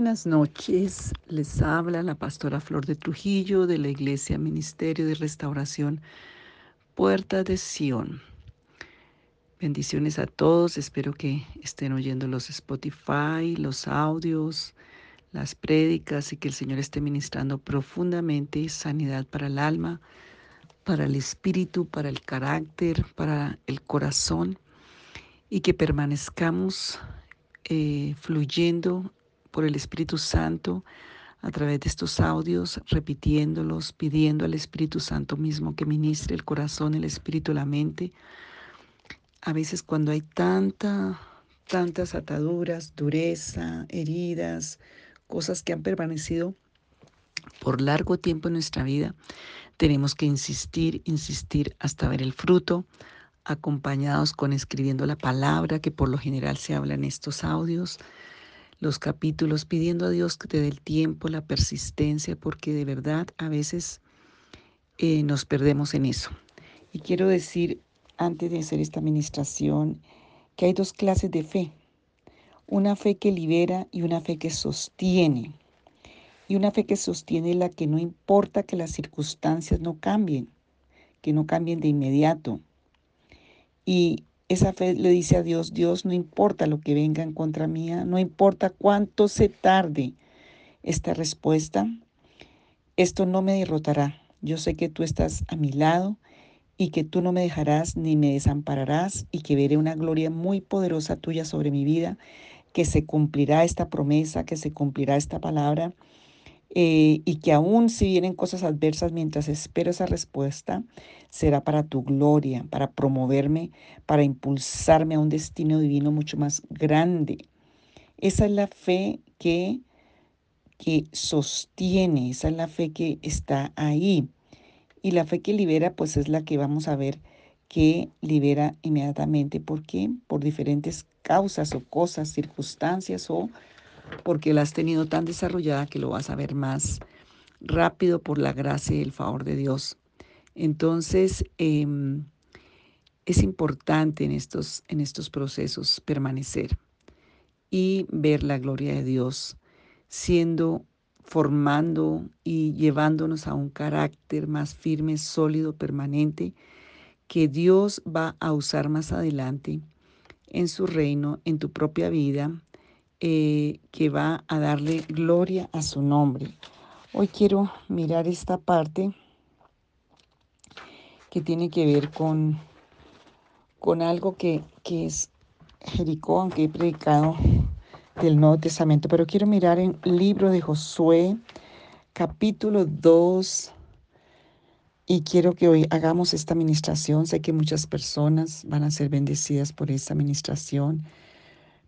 [0.00, 6.00] Buenas noches, les habla la pastora Flor de Trujillo de la Iglesia Ministerio de Restauración
[6.94, 8.22] Puerta de Sion.
[9.60, 14.72] Bendiciones a todos, espero que estén oyendo los Spotify, los audios,
[15.32, 20.00] las prédicas y que el Señor esté ministrando profundamente sanidad para el alma,
[20.82, 24.58] para el espíritu, para el carácter, para el corazón
[25.50, 26.98] y que permanezcamos
[27.64, 29.12] eh, fluyendo
[29.50, 30.84] por el Espíritu Santo
[31.42, 36.94] a través de estos audios, repitiéndolos, pidiendo al Espíritu Santo mismo que ministre el corazón,
[36.94, 38.12] el espíritu, la mente.
[39.40, 41.18] A veces cuando hay tanta,
[41.66, 44.78] tantas ataduras, dureza, heridas,
[45.26, 46.54] cosas que han permanecido
[47.60, 49.14] por largo tiempo en nuestra vida,
[49.78, 52.84] tenemos que insistir, insistir hasta ver el fruto,
[53.44, 57.98] acompañados con escribiendo la palabra que por lo general se habla en estos audios
[58.80, 63.28] los capítulos pidiendo a Dios que te dé el tiempo, la persistencia, porque de verdad
[63.36, 64.00] a veces
[64.98, 66.30] eh, nos perdemos en eso.
[66.92, 67.80] Y quiero decir,
[68.16, 70.00] antes de hacer esta administración,
[70.56, 71.72] que hay dos clases de fe.
[72.66, 75.52] Una fe que libera y una fe que sostiene.
[76.48, 80.48] Y una fe que sostiene la que no importa que las circunstancias no cambien,
[81.22, 82.60] que no cambien de inmediato.
[83.84, 87.68] Y esa fe le dice a Dios, Dios, no importa lo que venga en contra
[87.68, 90.14] mía, no importa cuánto se tarde
[90.82, 91.86] esta respuesta,
[92.96, 94.20] esto no me derrotará.
[94.40, 96.18] Yo sé que tú estás a mi lado
[96.76, 100.60] y que tú no me dejarás ni me desampararás y que veré una gloria muy
[100.60, 102.18] poderosa tuya sobre mi vida,
[102.72, 105.92] que se cumplirá esta promesa, que se cumplirá esta palabra
[106.74, 110.82] eh, y que aún si vienen cosas adversas mientras espero esa respuesta,
[111.30, 113.70] será para tu gloria, para promoverme,
[114.06, 117.38] para impulsarme a un destino divino mucho más grande.
[118.18, 119.80] Esa es la fe que,
[120.76, 124.28] que sostiene, esa es la fe que está ahí.
[125.02, 127.20] Y la fe que libera, pues es la que vamos a ver
[127.68, 129.60] que libera inmediatamente.
[129.60, 130.10] ¿Por qué?
[130.26, 133.48] Por diferentes causas o cosas, circunstancias o
[134.24, 136.98] porque la has tenido tan desarrollada que lo vas a ver más
[137.60, 139.99] rápido por la gracia y el favor de Dios.
[140.54, 142.24] Entonces, em,
[143.26, 146.76] es importante en estos, en estos procesos permanecer
[147.70, 149.56] y ver la gloria de Dios
[150.08, 150.84] siendo,
[151.20, 156.52] formando y llevándonos a un carácter más firme, sólido, permanente,
[157.28, 159.80] que Dios va a usar más adelante
[160.48, 162.50] en su reino, en tu propia vida,
[163.20, 166.58] eh, que va a darle gloria a su nombre.
[167.12, 169.14] Hoy quiero mirar esta parte
[171.30, 172.58] que tiene que ver con,
[173.78, 175.30] con algo que, que es
[175.80, 177.36] Jericó, aunque he predicado
[178.20, 181.36] del Nuevo Testamento, pero quiero mirar en el libro de Josué,
[182.12, 183.72] capítulo 2,
[185.06, 187.26] y quiero que hoy hagamos esta administración.
[187.26, 191.02] Sé que muchas personas van a ser bendecidas por esta administración.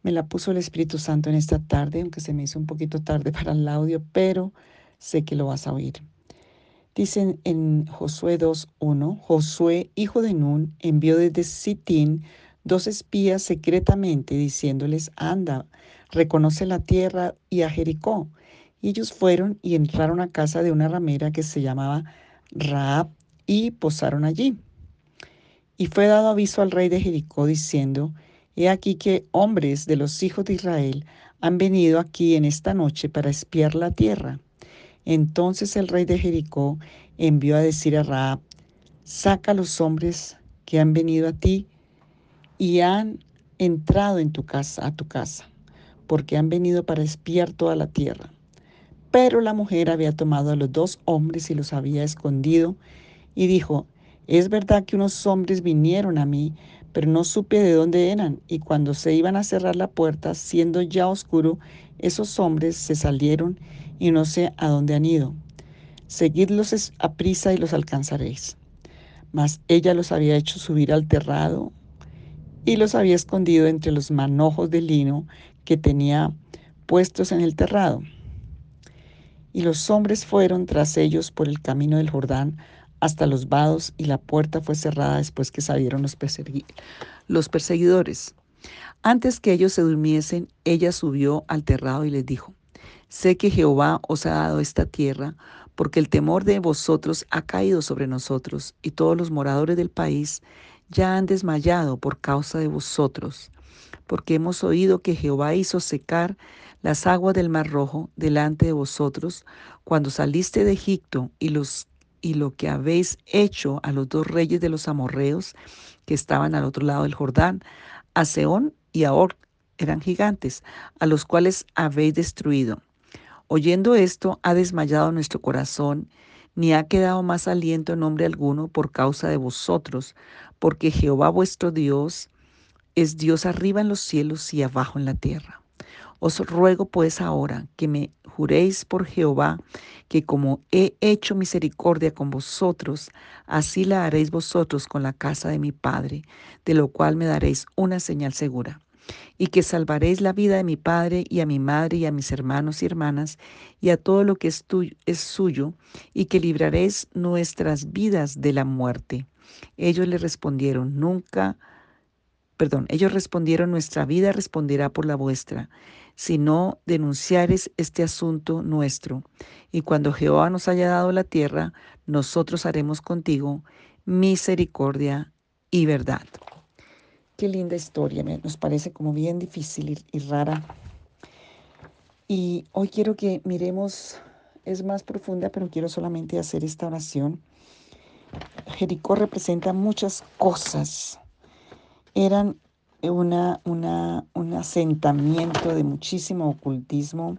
[0.03, 3.01] Me la puso el Espíritu Santo en esta tarde, aunque se me hizo un poquito
[3.01, 4.53] tarde para el audio, pero
[4.99, 6.03] sé que lo vas a oír.
[6.95, 12.25] Dicen en Josué 2.1, Josué, hijo de Nun, envió desde Sitín
[12.65, 15.65] dos espías secretamente diciéndoles, anda,
[16.11, 18.29] reconoce la tierra y a Jericó.
[18.83, 22.05] Y ellos fueron y entraron a casa de una ramera que se llamaba
[22.51, 23.09] Raab
[23.47, 24.59] y posaron allí.
[25.79, 28.13] Y fue dado aviso al rey de Jericó diciendo,
[28.55, 31.07] He aquí que hombres de los hijos de Israel
[31.41, 34.41] han venido aquí en esta noche para espiar la tierra.
[35.05, 36.79] Entonces el rey de Jericó
[37.19, 38.41] envió a decir a Raab,
[39.05, 41.67] saca a los hombres que han venido a ti
[42.59, 43.19] y han
[43.59, 45.49] entrado en tu casa, a tu casa,
[46.07, 48.33] porque han venido para espiar toda la tierra.
[49.11, 52.77] Pero la mujer había tomado a los dos hombres y los había escondido
[53.35, 53.87] y dijo,
[54.27, 56.55] es verdad que unos hombres vinieron a mí,
[56.93, 60.83] pero no supe de dónde eran, y cuando se iban a cerrar la puerta, siendo
[60.83, 61.59] ya oscuro,
[61.99, 63.59] esos hombres se salieron
[64.03, 65.33] y no sé a dónde han ido.
[66.09, 68.57] Seguidlos a prisa y los alcanzaréis.
[69.31, 71.71] Mas ella los había hecho subir al terrado
[72.65, 75.29] y los había escondido entre los manojos de lino
[75.65, 76.33] que tenía
[76.87, 78.03] puestos en el terrado.
[79.53, 82.57] Y los hombres fueron tras ellos por el camino del Jordán
[82.99, 86.17] hasta los vados y la puerta fue cerrada después que salieron los,
[87.29, 88.35] los perseguidores.
[89.05, 92.53] Antes que ellos se durmiesen, ella subió al terrado y les dijo,
[93.13, 95.37] sé que Jehová os ha dado esta tierra,
[95.75, 100.41] porque el temor de vosotros ha caído sobre nosotros, y todos los moradores del país
[100.89, 103.51] ya han desmayado por causa de vosotros,
[104.07, 106.39] porque hemos oído que Jehová hizo secar
[106.81, 109.45] las aguas del Mar Rojo delante de vosotros
[109.85, 111.89] cuando saliste de Egipto y los
[112.23, 115.55] y lo que habéis hecho a los dos reyes de los amorreos
[116.07, 117.63] que estaban al otro lado del Jordán,
[118.15, 119.37] a Seón y a Or,
[119.77, 120.63] eran gigantes,
[120.99, 122.81] a los cuales habéis destruido.
[123.49, 126.09] Oyendo esto, ha desmayado nuestro corazón,
[126.55, 130.15] ni ha quedado más aliento en nombre alguno por causa de vosotros,
[130.59, 132.29] porque Jehová vuestro Dios
[132.95, 135.63] es Dios arriba en los cielos y abajo en la tierra.
[136.19, 139.59] Os ruego pues ahora que me juréis por Jehová
[140.09, 143.11] que como he hecho misericordia con vosotros,
[143.47, 146.23] así la haréis vosotros con la casa de mi Padre,
[146.65, 148.81] de lo cual me daréis una señal segura,
[149.39, 152.33] y que salvaréis la vida de mi Padre y a mi madre y a mis
[152.33, 153.39] hermanos y hermanas
[153.81, 155.75] y a todo lo que es, tuyo, es suyo,
[156.15, 159.27] y que libraréis nuestras vidas de la muerte.
[159.77, 161.59] Ellos le respondieron, nunca,
[162.57, 165.69] perdón, ellos respondieron, nuestra vida responderá por la vuestra
[166.15, 169.23] si no denunciares este asunto nuestro.
[169.71, 171.73] Y cuando Jehová nos haya dado la tierra,
[172.07, 173.65] nosotros haremos contigo
[174.05, 175.33] misericordia
[175.71, 176.23] y verdad.
[177.43, 180.63] Qué linda historia, nos parece como bien difícil y, rara.
[182.29, 184.15] Y hoy quiero que miremos,
[184.65, 187.41] es más profunda, pero quiero solamente hacer esta oración.
[188.65, 191.19] Jericó representa muchas cosas.
[192.15, 192.61] Eran
[193.03, 197.39] una, un asentamiento de muchísimo ocultismo,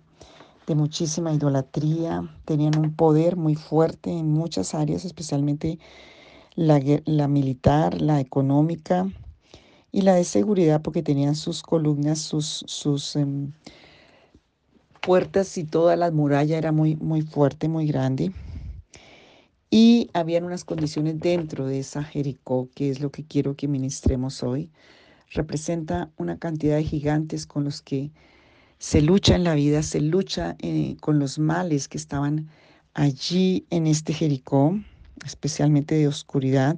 [0.68, 5.80] de muchísima idolatría, tenían un poder muy fuerte en muchas áreas, especialmente
[6.58, 9.08] la militar, la económica
[9.94, 13.54] y la de seguridad, porque tenían sus columnas, sus, sus em,
[15.02, 18.34] puertas y toda la muralla era muy, muy fuerte, muy grande.
[19.70, 24.44] Y habían unas condiciones dentro de esa Jericó, que es lo que quiero que ministremos
[24.44, 24.70] hoy
[25.34, 28.12] representa una cantidad de gigantes con los que
[28.78, 32.50] se lucha en la vida, se lucha eh, con los males que estaban
[32.94, 34.78] allí en este Jericó,
[35.26, 36.78] especialmente de oscuridad,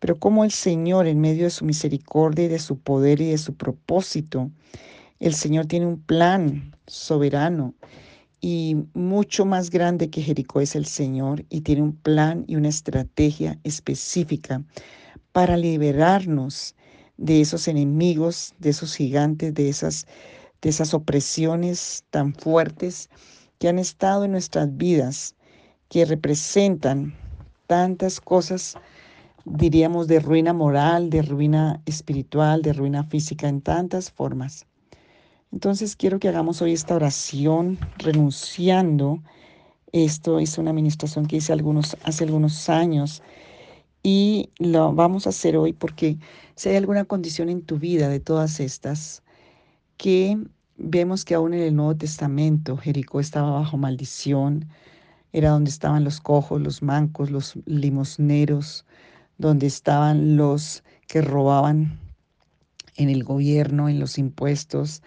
[0.00, 3.38] pero como el Señor, en medio de su misericordia y de su poder y de
[3.38, 4.50] su propósito,
[5.20, 7.74] el Señor tiene un plan soberano
[8.40, 12.68] y mucho más grande que Jericó es el Señor y tiene un plan y una
[12.70, 14.64] estrategia específica
[15.32, 16.74] para liberarnos
[17.18, 20.06] de esos enemigos, de esos gigantes, de esas,
[20.62, 23.10] de esas opresiones tan fuertes
[23.58, 25.36] que han estado en nuestras vidas,
[25.90, 27.14] que representan
[27.66, 28.76] tantas cosas,
[29.44, 34.66] diríamos, de ruina moral, de ruina espiritual, de ruina física, en tantas formas.
[35.52, 39.22] Entonces quiero que hagamos hoy esta oración renunciando.
[39.92, 43.22] Esto es una administración que hice algunos, hace algunos años
[44.02, 46.18] y lo vamos a hacer hoy porque
[46.54, 49.22] si hay alguna condición en tu vida de todas estas
[49.96, 50.38] que
[50.78, 54.68] vemos que aún en el Nuevo Testamento Jericó estaba bajo maldición,
[55.32, 58.86] era donde estaban los cojos, los mancos, los limosneros,
[59.40, 61.98] donde estaban los que robaban
[62.96, 65.02] en el gobierno, en los impuestos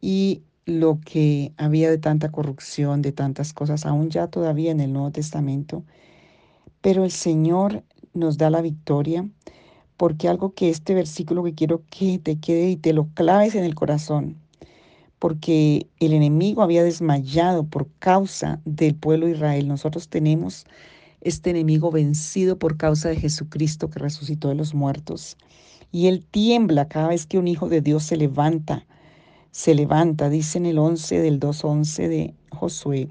[0.00, 4.92] y lo que había de tanta corrupción, de tantas cosas, aún ya todavía en el
[4.92, 5.84] Nuevo Testamento.
[6.80, 9.28] Pero el Señor nos da la victoria,
[9.96, 13.62] porque algo que este versículo que quiero que te quede y te lo claves en
[13.62, 14.36] el corazón,
[15.20, 19.68] porque el enemigo había desmayado por causa del pueblo de Israel.
[19.68, 20.66] Nosotros tenemos
[21.20, 25.36] este enemigo vencido por causa de Jesucristo que resucitó de los muertos.
[25.90, 28.86] Y él tiembla cada vez que un hijo de Dios se levanta.
[29.50, 33.08] Se levanta, dice en el 11 del 2.11 de Josué.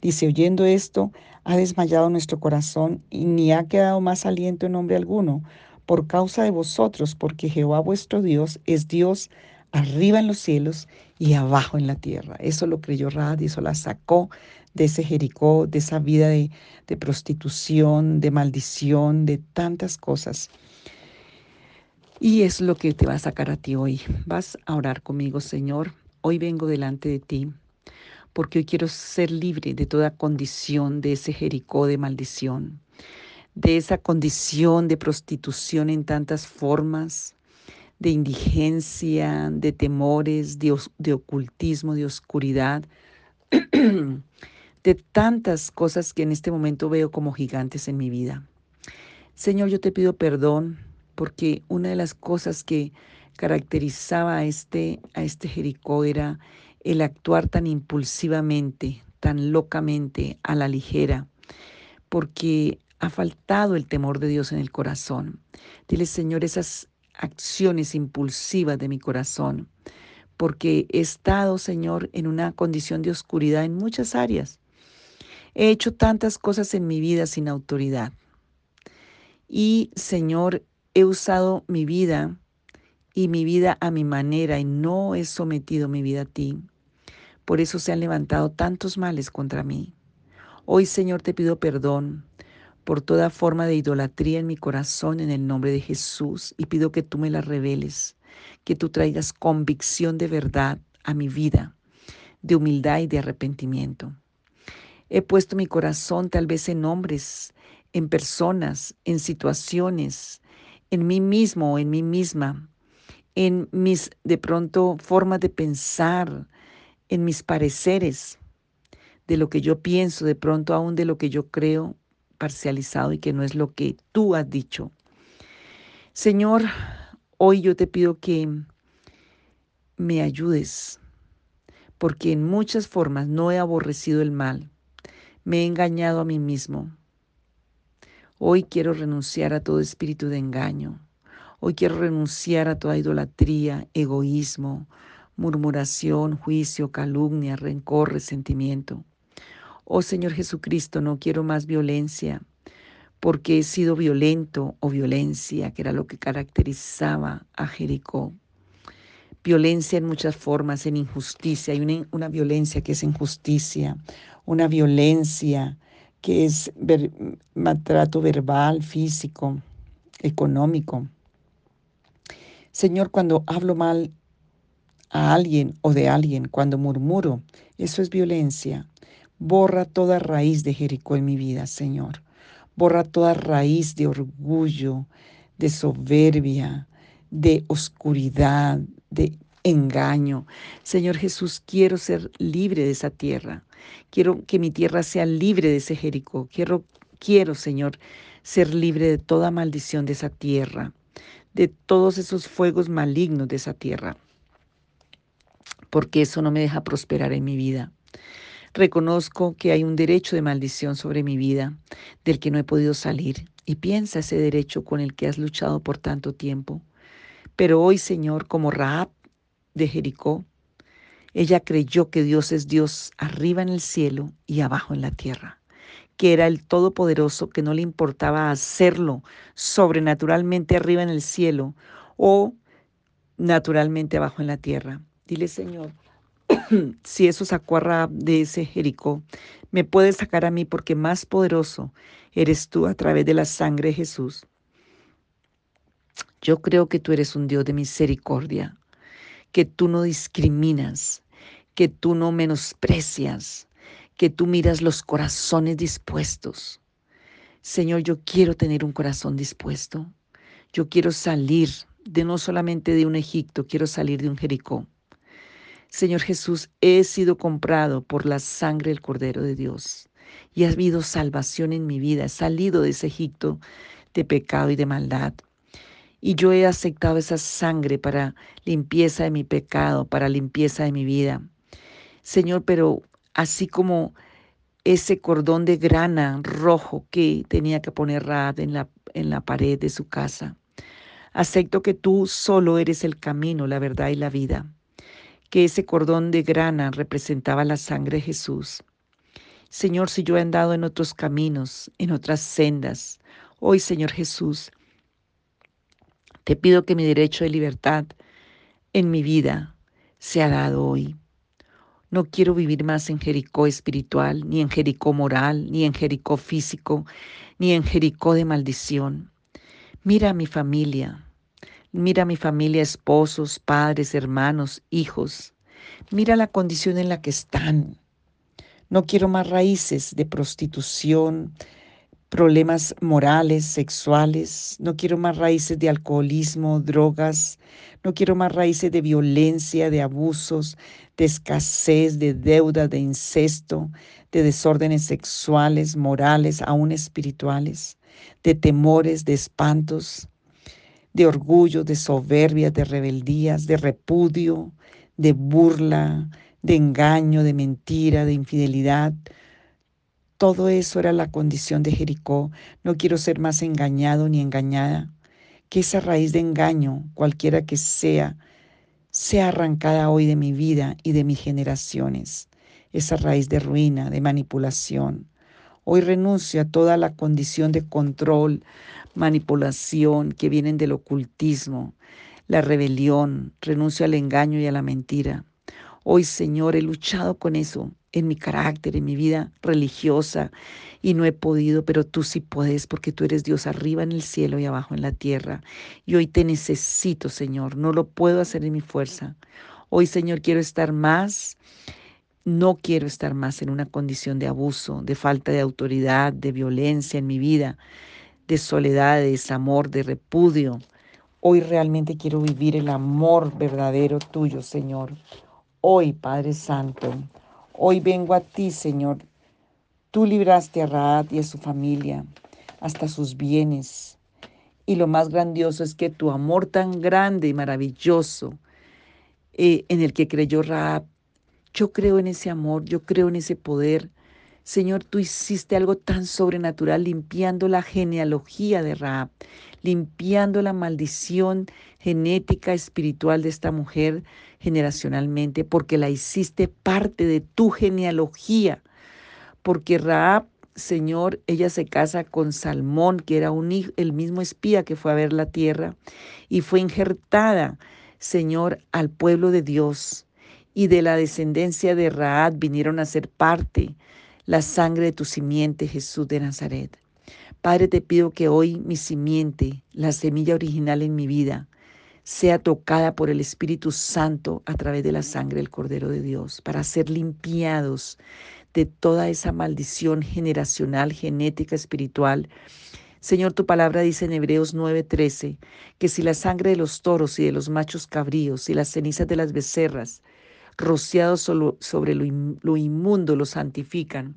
[0.00, 1.12] Dice, oyendo esto,
[1.44, 5.42] ha desmayado nuestro corazón y ni ha quedado más aliento en nombre alguno
[5.86, 9.28] por causa de vosotros, porque Jehová vuestro Dios es Dios
[9.72, 10.88] arriba en los cielos
[11.18, 12.36] y abajo en la tierra.
[12.38, 14.30] Eso lo creyó Rad y eso la sacó
[14.74, 16.50] de ese Jericó, de esa vida de,
[16.86, 20.50] de prostitución, de maldición, de tantas cosas.
[22.20, 24.00] Y es lo que te va a sacar a ti hoy.
[24.26, 25.94] Vas a orar conmigo, Señor.
[26.20, 27.48] Hoy vengo delante de ti
[28.32, 32.80] porque hoy quiero ser libre de toda condición de ese Jericó de maldición,
[33.54, 37.34] de esa condición de prostitución en tantas formas,
[37.98, 42.84] de indigencia, de temores, de, de ocultismo, de oscuridad,
[44.82, 48.46] de tantas cosas que en este momento veo como gigantes en mi vida.
[49.34, 50.78] Señor, yo te pido perdón
[51.14, 52.92] porque una de las cosas que
[53.36, 56.38] caracterizaba a este, a este Jericó era
[56.82, 61.26] el actuar tan impulsivamente, tan locamente, a la ligera,
[62.08, 65.40] porque ha faltado el temor de Dios en el corazón.
[65.88, 69.68] Dile, Señor, esas acciones impulsivas de mi corazón,
[70.36, 74.58] porque he estado, Señor, en una condición de oscuridad en muchas áreas.
[75.60, 78.14] He hecho tantas cosas en mi vida sin autoridad.
[79.46, 80.64] Y, Señor,
[80.94, 82.38] he usado mi vida
[83.12, 86.56] y mi vida a mi manera y no he sometido mi vida a ti.
[87.44, 89.92] Por eso se han levantado tantos males contra mí.
[90.64, 92.24] Hoy, Señor, te pido perdón
[92.84, 96.90] por toda forma de idolatría en mi corazón en el nombre de Jesús y pido
[96.90, 98.16] que tú me la reveles,
[98.64, 101.76] que tú traigas convicción de verdad a mi vida,
[102.40, 104.14] de humildad y de arrepentimiento.
[105.10, 107.52] He puesto mi corazón tal vez en hombres,
[107.92, 110.40] en personas, en situaciones,
[110.90, 112.70] en mí mismo o en mí misma,
[113.34, 116.46] en mis de pronto formas de pensar,
[117.08, 118.38] en mis pareceres,
[119.26, 121.96] de lo que yo pienso, de pronto aún de lo que yo creo
[122.38, 124.92] parcializado y que no es lo que tú has dicho.
[126.12, 126.62] Señor,
[127.36, 128.48] hoy yo te pido que
[129.96, 131.00] me ayudes,
[131.98, 134.70] porque en muchas formas no he aborrecido el mal,
[135.50, 136.96] me he engañado a mí mismo.
[138.38, 141.00] Hoy quiero renunciar a todo espíritu de engaño.
[141.58, 144.86] Hoy quiero renunciar a toda idolatría, egoísmo,
[145.34, 149.02] murmuración, juicio, calumnia, rencor, resentimiento.
[149.84, 152.42] Oh Señor Jesucristo, no quiero más violencia,
[153.18, 158.32] porque he sido violento o violencia, que era lo que caracterizaba a Jericó.
[159.42, 161.72] Violencia en muchas formas, en injusticia.
[161.72, 163.96] Hay una, una violencia que es injusticia,
[164.44, 165.78] una violencia
[166.20, 166.70] que es
[167.54, 169.60] maltrato verbal, físico,
[170.22, 171.06] económico.
[172.72, 174.12] Señor, cuando hablo mal
[175.10, 177.42] a alguien o de alguien, cuando murmuro,
[177.78, 178.86] eso es violencia.
[179.38, 182.22] Borra toda raíz de Jericó en mi vida, Señor.
[182.76, 185.06] Borra toda raíz de orgullo,
[185.58, 186.86] de soberbia,
[187.30, 188.80] de oscuridad,
[189.10, 190.46] de engaño.
[190.82, 193.64] Señor Jesús, quiero ser libre de esa tierra.
[194.10, 196.48] Quiero que mi tierra sea libre de ese Jericó.
[196.52, 196.84] Quiero,
[197.18, 197.98] quiero, Señor,
[198.42, 200.92] ser libre de toda maldición de esa tierra,
[201.54, 204.16] de todos esos fuegos malignos de esa tierra,
[205.90, 207.92] porque eso no me deja prosperar en mi vida.
[208.72, 211.76] Reconozco que hay un derecho de maldición sobre mi vida
[212.24, 215.80] del que no he podido salir y piensa ese derecho con el que has luchado
[215.80, 216.80] por tanto tiempo.
[217.60, 219.10] Pero hoy, Señor, como Raab
[219.74, 220.46] de Jericó,
[221.34, 225.60] ella creyó que Dios es Dios arriba en el cielo y abajo en la tierra,
[226.16, 231.74] que era el Todopoderoso, que no le importaba hacerlo sobrenaturalmente arriba en el cielo
[232.16, 232.54] o
[233.36, 235.02] naturalmente abajo en la tierra.
[235.26, 235.90] Dile, Señor,
[237.04, 239.22] si eso sacó a de ese Jericó,
[239.70, 241.92] me puedes sacar a mí porque más poderoso
[242.32, 244.46] eres tú a través de la sangre de Jesús.
[246.42, 248.76] Yo creo que tú eres un Dios de misericordia,
[249.52, 251.22] que tú no discriminas,
[251.74, 253.68] que tú no menosprecias,
[254.16, 256.80] que tú miras los corazones dispuestos.
[257.60, 260.06] Señor, yo quiero tener un corazón dispuesto.
[260.72, 261.68] Yo quiero salir
[262.04, 264.86] de no solamente de un Egipto, quiero salir de un Jericó.
[265.88, 270.08] Señor Jesús, he sido comprado por la sangre del Cordero de Dios
[270.54, 272.24] y ha habido salvación en mi vida.
[272.24, 273.58] He salido de ese Egipto
[274.14, 275.34] de pecado y de maldad.
[276.20, 278.34] Y yo he aceptado esa sangre para
[278.64, 281.42] limpieza de mi pecado, para limpieza de mi vida.
[282.22, 283.02] Señor, pero
[283.34, 284.14] así como
[284.84, 289.78] ese cordón de grana rojo que tenía que poner Raab en la, en la pared
[289.78, 290.56] de su casa.
[291.32, 294.66] Acepto que tú solo eres el camino, la verdad y la vida,
[295.48, 298.82] que ese cordón de grana representaba la sangre de Jesús.
[299.68, 303.20] Señor, si yo he andado en otros caminos, en otras sendas,
[303.60, 304.72] hoy, Señor Jesús,
[306.50, 308.06] te pido que mi derecho de libertad
[308.92, 309.76] en mi vida
[310.18, 311.14] sea dado hoy.
[312.10, 317.06] No quiero vivir más en Jericó espiritual, ni en Jericó moral, ni en Jericó físico,
[317.58, 319.30] ni en Jericó de maldición.
[320.02, 321.24] Mira a mi familia,
[321.92, 325.54] mira a mi familia, esposos, padres, hermanos, hijos.
[326.10, 327.96] Mira la condición en la que están.
[328.88, 331.54] No quiero más raíces de prostitución,
[332.30, 337.58] problemas morales, sexuales, no quiero más raíces de alcoholismo, drogas,
[338.04, 340.78] no quiero más raíces de violencia, de abusos,
[341.16, 343.90] de escasez, de deuda, de incesto,
[344.30, 347.98] de desórdenes sexuales, morales, aún espirituales,
[348.44, 350.28] de temores, de espantos,
[351.12, 354.72] de orgullo, de soberbia, de rebeldías, de repudio,
[355.16, 356.30] de burla,
[356.62, 359.12] de engaño, de mentira, de infidelidad,
[360.40, 362.50] todo eso era la condición de Jericó.
[362.82, 365.12] No quiero ser más engañado ni engañada.
[365.68, 368.38] Que esa raíz de engaño, cualquiera que sea,
[369.10, 372.48] sea arrancada hoy de mi vida y de mis generaciones,
[372.94, 375.26] esa raíz de ruina, de manipulación.
[375.84, 378.64] Hoy renuncio a toda la condición de control,
[379.14, 381.92] manipulación que vienen del ocultismo,
[382.48, 385.44] la rebelión, renuncio al engaño y a la mentira.
[386.02, 390.50] Hoy, Señor, he luchado con eso en mi carácter, en mi vida religiosa
[391.02, 394.22] y no he podido, pero tú sí puedes porque tú eres Dios arriba en el
[394.22, 395.62] cielo y abajo en la tierra.
[396.06, 399.36] Y hoy te necesito, Señor, no lo puedo hacer en mi fuerza.
[399.88, 401.56] Hoy, Señor, quiero estar más,
[402.44, 407.18] no quiero estar más en una condición de abuso, de falta de autoridad, de violencia
[407.18, 407.78] en mi vida,
[408.48, 410.78] de soledad, de desamor, de repudio.
[411.40, 415.12] Hoy realmente quiero vivir el amor verdadero tuyo, Señor.
[415.80, 417.14] Hoy, Padre Santo,
[417.82, 419.24] hoy vengo a ti, Señor.
[420.10, 422.26] Tú libraste a Raad y a su familia,
[422.78, 424.18] hasta sus bienes.
[424.84, 428.58] Y lo más grandioso es que tu amor tan grande y maravilloso
[429.54, 431.06] eh, en el que creyó Raab,
[431.72, 434.10] yo creo en ese amor, yo creo en ese poder.
[434.70, 439.28] Señor, tú hiciste algo tan sobrenatural limpiando la genealogía de Raab,
[439.82, 441.66] limpiando la maldición
[441.98, 444.22] genética, espiritual de esta mujer
[444.60, 448.80] generacionalmente, porque la hiciste parte de tu genealogía.
[449.62, 450.46] Porque Raab,
[450.76, 455.10] Señor, ella se casa con Salmón, que era un hijo, el mismo espía que fue
[455.10, 455.96] a ver la tierra,
[456.48, 457.76] y fue injertada,
[458.20, 460.26] Señor, al pueblo de Dios.
[460.74, 463.96] Y de la descendencia de Raab vinieron a ser parte
[464.50, 466.98] la sangre de tu simiente, Jesús de Nazaret.
[467.62, 471.68] Padre, te pido que hoy mi simiente, la semilla original en mi vida,
[472.24, 476.62] sea tocada por el Espíritu Santo a través de la sangre del Cordero de Dios,
[476.62, 478.18] para ser limpiados
[478.74, 482.48] de toda esa maldición generacional, genética, espiritual.
[483.20, 485.58] Señor, tu palabra dice en Hebreos 9:13
[485.98, 489.28] que si la sangre de los toros y de los machos cabríos y las cenizas
[489.28, 490.22] de las becerras
[490.80, 491.42] rociados
[491.80, 494.36] sobre lo inmundo lo santifican,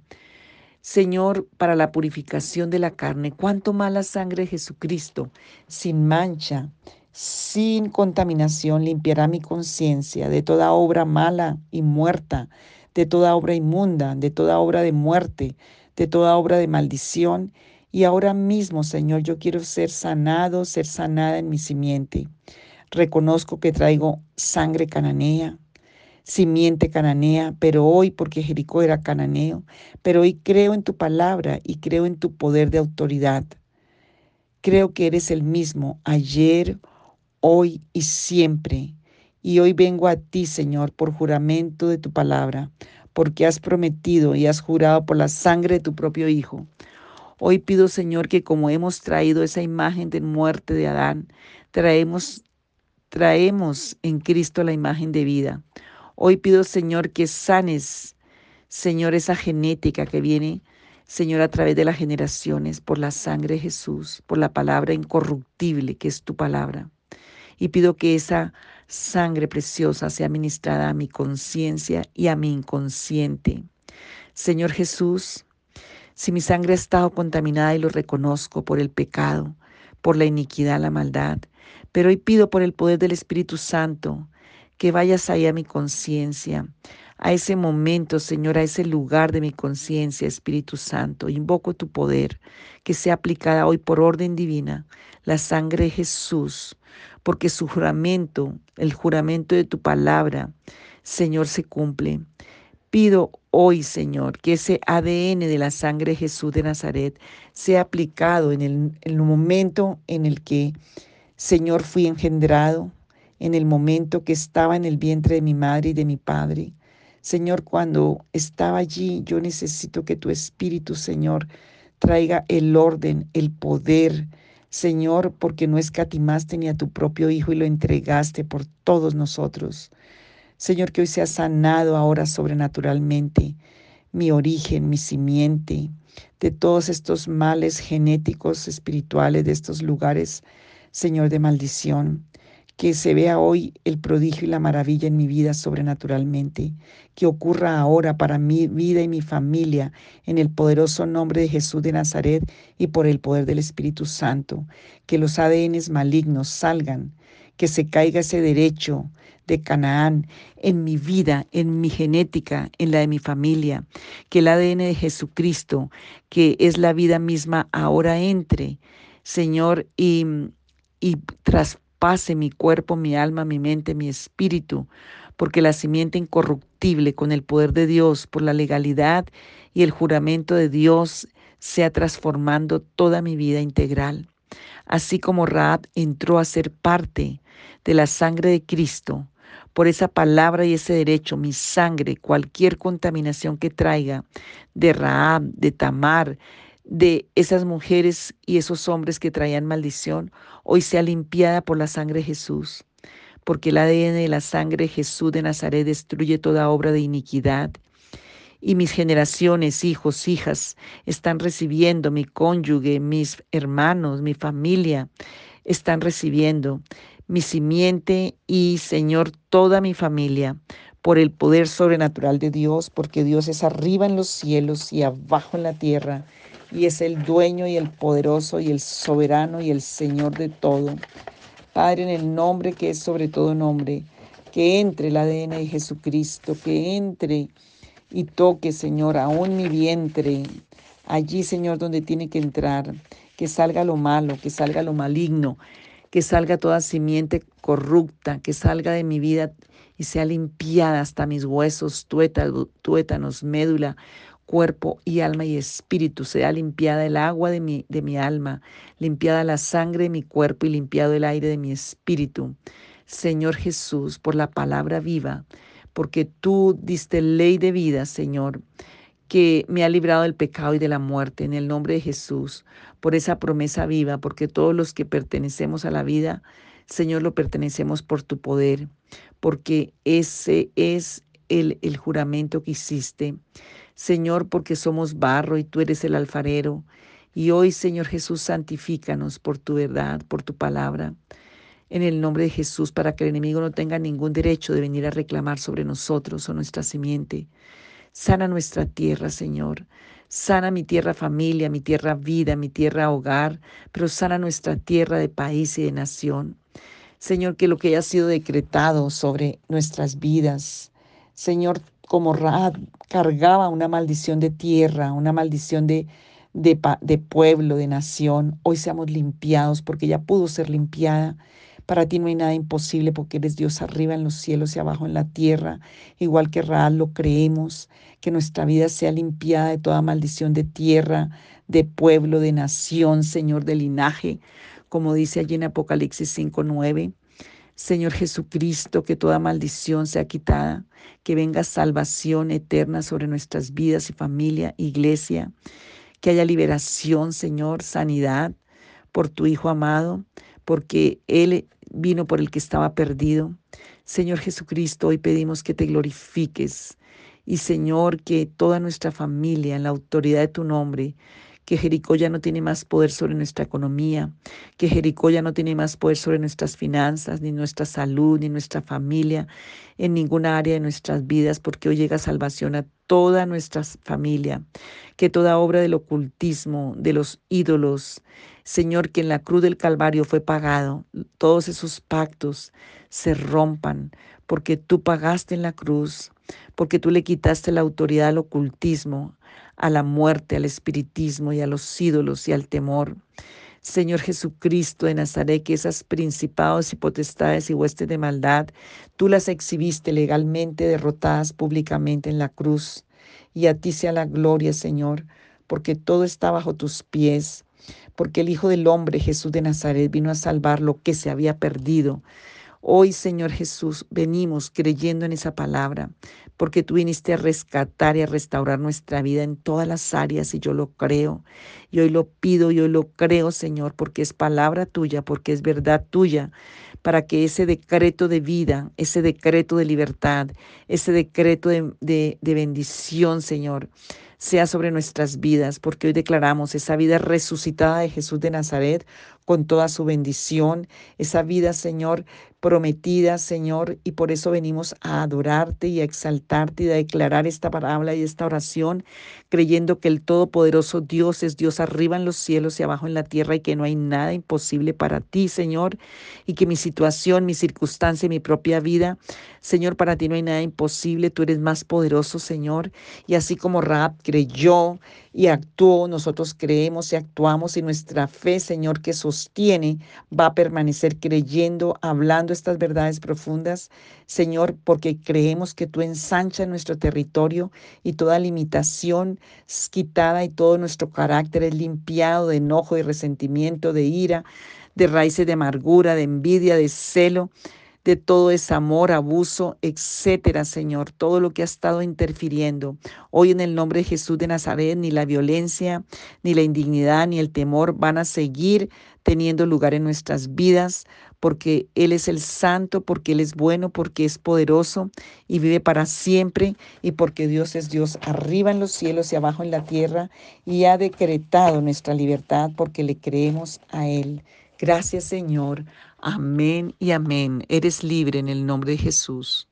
[0.81, 5.31] Señor, para la purificación de la carne, cuánto más la sangre de Jesucristo,
[5.65, 6.69] sin mancha,
[7.13, 12.49] sin contaminación, limpiará mi conciencia de toda obra mala y muerta,
[12.93, 15.55] de toda obra inmunda, de toda obra de muerte,
[15.95, 17.53] de toda obra de maldición.
[17.93, 22.27] Y ahora mismo, Señor, yo quiero ser sanado, ser sanada en mi simiente.
[22.91, 25.57] Reconozco que traigo sangre cananea,
[26.23, 29.63] simiente cananea, pero hoy, porque Jericó era cananeo,
[30.01, 33.45] pero hoy creo en tu palabra y creo en tu poder de autoridad.
[34.61, 36.79] Creo que eres el mismo ayer,
[37.41, 38.95] hoy y siempre.
[39.41, 42.71] Y hoy vengo a ti, Señor, por juramento de tu palabra,
[43.11, 46.65] porque has prometido y has jurado por la sangre de tu propio Hijo.
[47.39, 51.27] Hoy pido, Señor, que como hemos traído esa imagen de muerte de Adán,
[51.71, 52.43] traemos,
[53.09, 55.61] traemos en Cristo la imagen de vida.
[56.15, 58.15] Hoy pido, Señor, que sanes,
[58.67, 60.61] Señor, esa genética que viene,
[61.05, 65.95] Señor, a través de las generaciones, por la sangre de Jesús, por la palabra incorruptible
[65.95, 66.89] que es tu palabra.
[67.57, 68.53] Y pido que esa
[68.87, 73.63] sangre preciosa sea ministrada a mi conciencia y a mi inconsciente.
[74.33, 75.45] Señor Jesús,
[76.13, 79.55] si mi sangre ha estado contaminada y lo reconozco por el pecado,
[80.01, 81.39] por la iniquidad, la maldad,
[81.91, 84.27] pero hoy pido por el poder del Espíritu Santo
[84.77, 86.67] que vayas ahí a mi conciencia,
[87.17, 91.29] a ese momento, Señor, a ese lugar de mi conciencia, Espíritu Santo.
[91.29, 92.39] Invoco tu poder,
[92.83, 94.85] que sea aplicada hoy por orden divina,
[95.23, 96.75] la sangre de Jesús,
[97.23, 100.51] porque su juramento, el juramento de tu palabra,
[101.03, 102.19] Señor, se cumple.
[102.89, 107.19] Pido hoy, Señor, que ese ADN de la sangre de Jesús de Nazaret
[107.53, 110.73] sea aplicado en el, en el momento en el que,
[111.37, 112.91] Señor, fui engendrado,
[113.39, 116.73] en el momento que estaba en el vientre de mi madre y de mi padre.
[117.21, 121.47] Señor, cuando estaba allí, yo necesito que tu Espíritu, Señor,
[121.99, 124.27] traiga el orden, el poder,
[124.69, 129.91] Señor, porque no escatimaste ni a tu propio Hijo y lo entregaste por todos nosotros.
[130.57, 133.55] Señor, que hoy sea sanado ahora sobrenaturalmente
[134.11, 135.89] mi origen, mi simiente,
[136.39, 140.43] de todos estos males genéticos, espirituales, de estos lugares,
[140.91, 142.25] Señor, de maldición
[142.77, 146.73] que se vea hoy el prodigio y la maravilla en mi vida sobrenaturalmente,
[147.15, 149.91] que ocurra ahora para mi vida y mi familia
[150.25, 152.43] en el poderoso nombre de Jesús de Nazaret
[152.77, 154.65] y por el poder del Espíritu Santo,
[155.05, 157.13] que los ADNs malignos salgan,
[157.57, 159.09] que se caiga ese derecho
[159.45, 163.83] de Canaán en mi vida, en mi genética, en la de mi familia,
[164.29, 165.91] que el ADN de Jesucristo,
[166.29, 168.79] que es la vida misma, ahora entre,
[169.23, 170.25] Señor, y,
[170.99, 174.87] y tras en mi cuerpo, mi alma, mi mente, mi espíritu,
[175.37, 179.25] porque la simiente incorruptible con el poder de Dios, por la legalidad
[179.73, 184.27] y el juramento de Dios, sea transformando toda mi vida integral.
[184.85, 187.41] Así como Raab entró a ser parte
[187.85, 189.25] de la sangre de Cristo,
[189.71, 194.25] por esa palabra y ese derecho, mi sangre, cualquier contaminación que traiga
[194.73, 196.37] de Raab, de Tamar,
[196.83, 200.31] de esas mujeres y esos hombres que traían maldición,
[200.63, 202.83] hoy sea limpiada por la sangre de Jesús.
[203.43, 207.71] Porque el ADN de la sangre de Jesús de Nazaret destruye toda obra de iniquidad.
[208.61, 215.09] Y mis generaciones, hijos, hijas, están recibiendo, mi cónyuge, mis hermanos, mi familia,
[215.65, 216.81] están recibiendo
[217.27, 220.57] mi simiente y, Señor, toda mi familia,
[221.01, 225.57] por el poder sobrenatural de Dios, porque Dios es arriba en los cielos y abajo
[225.57, 226.25] en la tierra,
[226.73, 230.95] y es el dueño y el poderoso y el soberano y el Señor de todo.
[231.71, 234.03] Padre, en el nombre que es sobre todo nombre,
[234.51, 237.49] que entre el ADN de Jesucristo, que entre
[238.11, 240.43] y toque, Señor, aún mi vientre,
[241.05, 242.93] allí, Señor, donde tiene que entrar,
[243.37, 245.57] que salga lo malo, que salga lo maligno,
[246.11, 249.51] que salga toda simiente corrupta, que salga de mi vida
[249.97, 253.95] y sea limpiada hasta mis huesos, tuétanos, médula,
[254.45, 258.61] cuerpo y alma y espíritu, sea limpiada el agua de mi, de mi alma,
[258.99, 262.55] limpiada la sangre de mi cuerpo y limpiado el aire de mi espíritu.
[263.05, 265.45] Señor Jesús, por la palabra viva,
[265.93, 268.61] porque tú diste ley de vida, Señor
[269.33, 272.65] que me ha librado del pecado y de la muerte, en el nombre de Jesús,
[272.99, 276.43] por esa promesa viva, porque todos los que pertenecemos a la vida,
[276.85, 278.89] Señor, lo pertenecemos por tu poder,
[279.39, 283.33] porque ese es el, el juramento que hiciste.
[283.95, 286.83] Señor, porque somos barro y tú eres el alfarero.
[287.33, 291.13] Y hoy, Señor Jesús, santifícanos por tu verdad, por tu palabra
[291.93, 295.05] en el nombre de Jesús para que el enemigo no tenga ningún derecho de venir
[295.05, 297.47] a reclamar sobre nosotros o nuestra simiente.
[298.11, 299.85] Sana nuestra tierra, Señor.
[300.27, 303.59] Sana mi tierra familia, mi tierra vida, mi tierra hogar,
[303.91, 306.57] pero sana nuestra tierra de país y de nación.
[307.19, 310.91] Señor, que lo que haya sido decretado sobre nuestras vidas,
[311.35, 311.79] Señor,
[312.13, 312.75] como Rad
[313.09, 316.05] cargaba una maldición de tierra, una maldición de,
[316.53, 321.35] de, pueblo, de nación, hoy seamos limpiados porque ya pudo ser limpiada
[321.87, 325.07] para ti no hay nada imposible porque eres Dios arriba en los cielos y abajo
[325.07, 325.79] en la tierra.
[326.19, 327.89] Igual que Raal lo creemos,
[328.21, 331.31] que nuestra vida sea limpiada de toda maldición de tierra,
[331.67, 334.39] de pueblo, de nación, Señor, de linaje,
[334.87, 337.13] como dice allí en Apocalipsis 5.9.
[337.75, 340.85] Señor Jesucristo, que toda maldición sea quitada,
[341.23, 345.51] que venga salvación eterna sobre nuestras vidas y familia, iglesia,
[346.21, 348.53] que haya liberación, Señor, sanidad
[349.11, 350.23] por tu Hijo amado,
[350.65, 353.57] porque Él vino por el que estaba perdido.
[354.05, 356.97] Señor Jesucristo, hoy pedimos que te glorifiques
[357.45, 361.15] y Señor, que toda nuestra familia, en la autoridad de tu nombre,
[361.65, 364.31] que Jericó ya no tiene más poder sobre nuestra economía,
[364.77, 368.81] que Jericó ya no tiene más poder sobre nuestras finanzas, ni nuestra salud, ni nuestra
[368.81, 369.47] familia,
[369.97, 374.63] en ninguna área de nuestras vidas, porque hoy llega salvación a toda nuestra familia,
[375.15, 378.21] que toda obra del ocultismo, de los ídolos,
[378.63, 381.03] Señor, que en la cruz del Calvario fue pagado,
[381.37, 382.71] todos esos pactos
[383.09, 384.11] se rompan,
[384.47, 386.31] porque tú pagaste en la cruz,
[386.75, 389.35] porque tú le quitaste la autoridad al ocultismo,
[389.75, 393.17] a la muerte, al espiritismo y a los ídolos y al temor.
[393.81, 398.67] Señor Jesucristo de Nazaret, que esas principados y potestades y huestes de maldad,
[399.17, 403.03] tú las exhibiste legalmente derrotadas públicamente en la cruz.
[403.53, 405.25] Y a ti sea la gloria, Señor,
[405.67, 407.62] porque todo está bajo tus pies,
[408.15, 411.57] porque el Hijo del Hombre, Jesús de Nazaret, vino a salvar lo que se había
[411.57, 412.21] perdido.
[412.85, 416.09] Hoy, Señor Jesús, venimos creyendo en esa palabra,
[416.57, 420.59] porque tú viniste a rescatar y a restaurar nuestra vida en todas las áreas y
[420.59, 421.45] yo lo creo.
[421.91, 425.61] Y hoy lo pido y hoy lo creo, Señor, porque es palabra tuya, porque es
[425.61, 426.51] verdad tuya,
[427.01, 430.49] para que ese decreto de vida, ese decreto de libertad,
[430.89, 433.87] ese decreto de, de bendición, Señor,
[434.43, 439.07] sea sobre nuestras vidas, porque hoy declaramos esa vida resucitada de Jesús de Nazaret
[439.45, 440.85] con toda su bendición,
[441.17, 442.25] esa vida, Señor,
[442.63, 447.69] prometida, Señor, y por eso venimos a adorarte y a exaltarte y a declarar esta
[447.69, 449.03] palabra y esta oración,
[449.49, 453.23] creyendo que el Todopoderoso Dios es Dios arriba en los cielos y abajo en la
[453.23, 455.97] tierra y que no hay nada imposible para ti, Señor,
[456.45, 459.17] y que mi situación, mi circunstancia mi propia vida,
[459.59, 462.93] Señor, para ti no hay nada imposible, tú eres más poderoso, Señor,
[463.27, 464.99] y así como Raab creyó
[465.33, 469.97] y actuó, nosotros creemos y actuamos y nuestra fe, Señor, que sostiene,
[470.37, 473.89] va a permanecer creyendo, hablando estas verdades profundas,
[474.25, 477.71] Señor, porque creemos que tú ensanchas nuestro territorio
[478.03, 483.93] y toda limitación es quitada y todo nuestro carácter es limpiado de enojo, de resentimiento,
[483.93, 484.43] de ira,
[484.95, 487.49] de raíces de amargura, de envidia, de celo
[488.03, 492.97] de todo ese amor, abuso, etcétera, Señor, todo lo que ha estado interfiriendo.
[493.31, 496.03] Hoy en el nombre de Jesús de Nazaret, ni la violencia,
[496.43, 498.89] ni la indignidad, ni el temor van a seguir
[499.23, 501.05] teniendo lugar en nuestras vidas,
[501.43, 505.09] porque Él es el santo, porque Él es bueno, porque es poderoso
[505.45, 509.61] y vive para siempre, y porque Dios es Dios arriba en los cielos y abajo
[509.61, 510.29] en la tierra,
[510.65, 514.41] y ha decretado nuestra libertad porque le creemos a Él.
[514.79, 515.83] Gracias Señor.
[516.17, 517.65] Amén y amén.
[517.67, 519.67] Eres libre en el nombre de Jesús.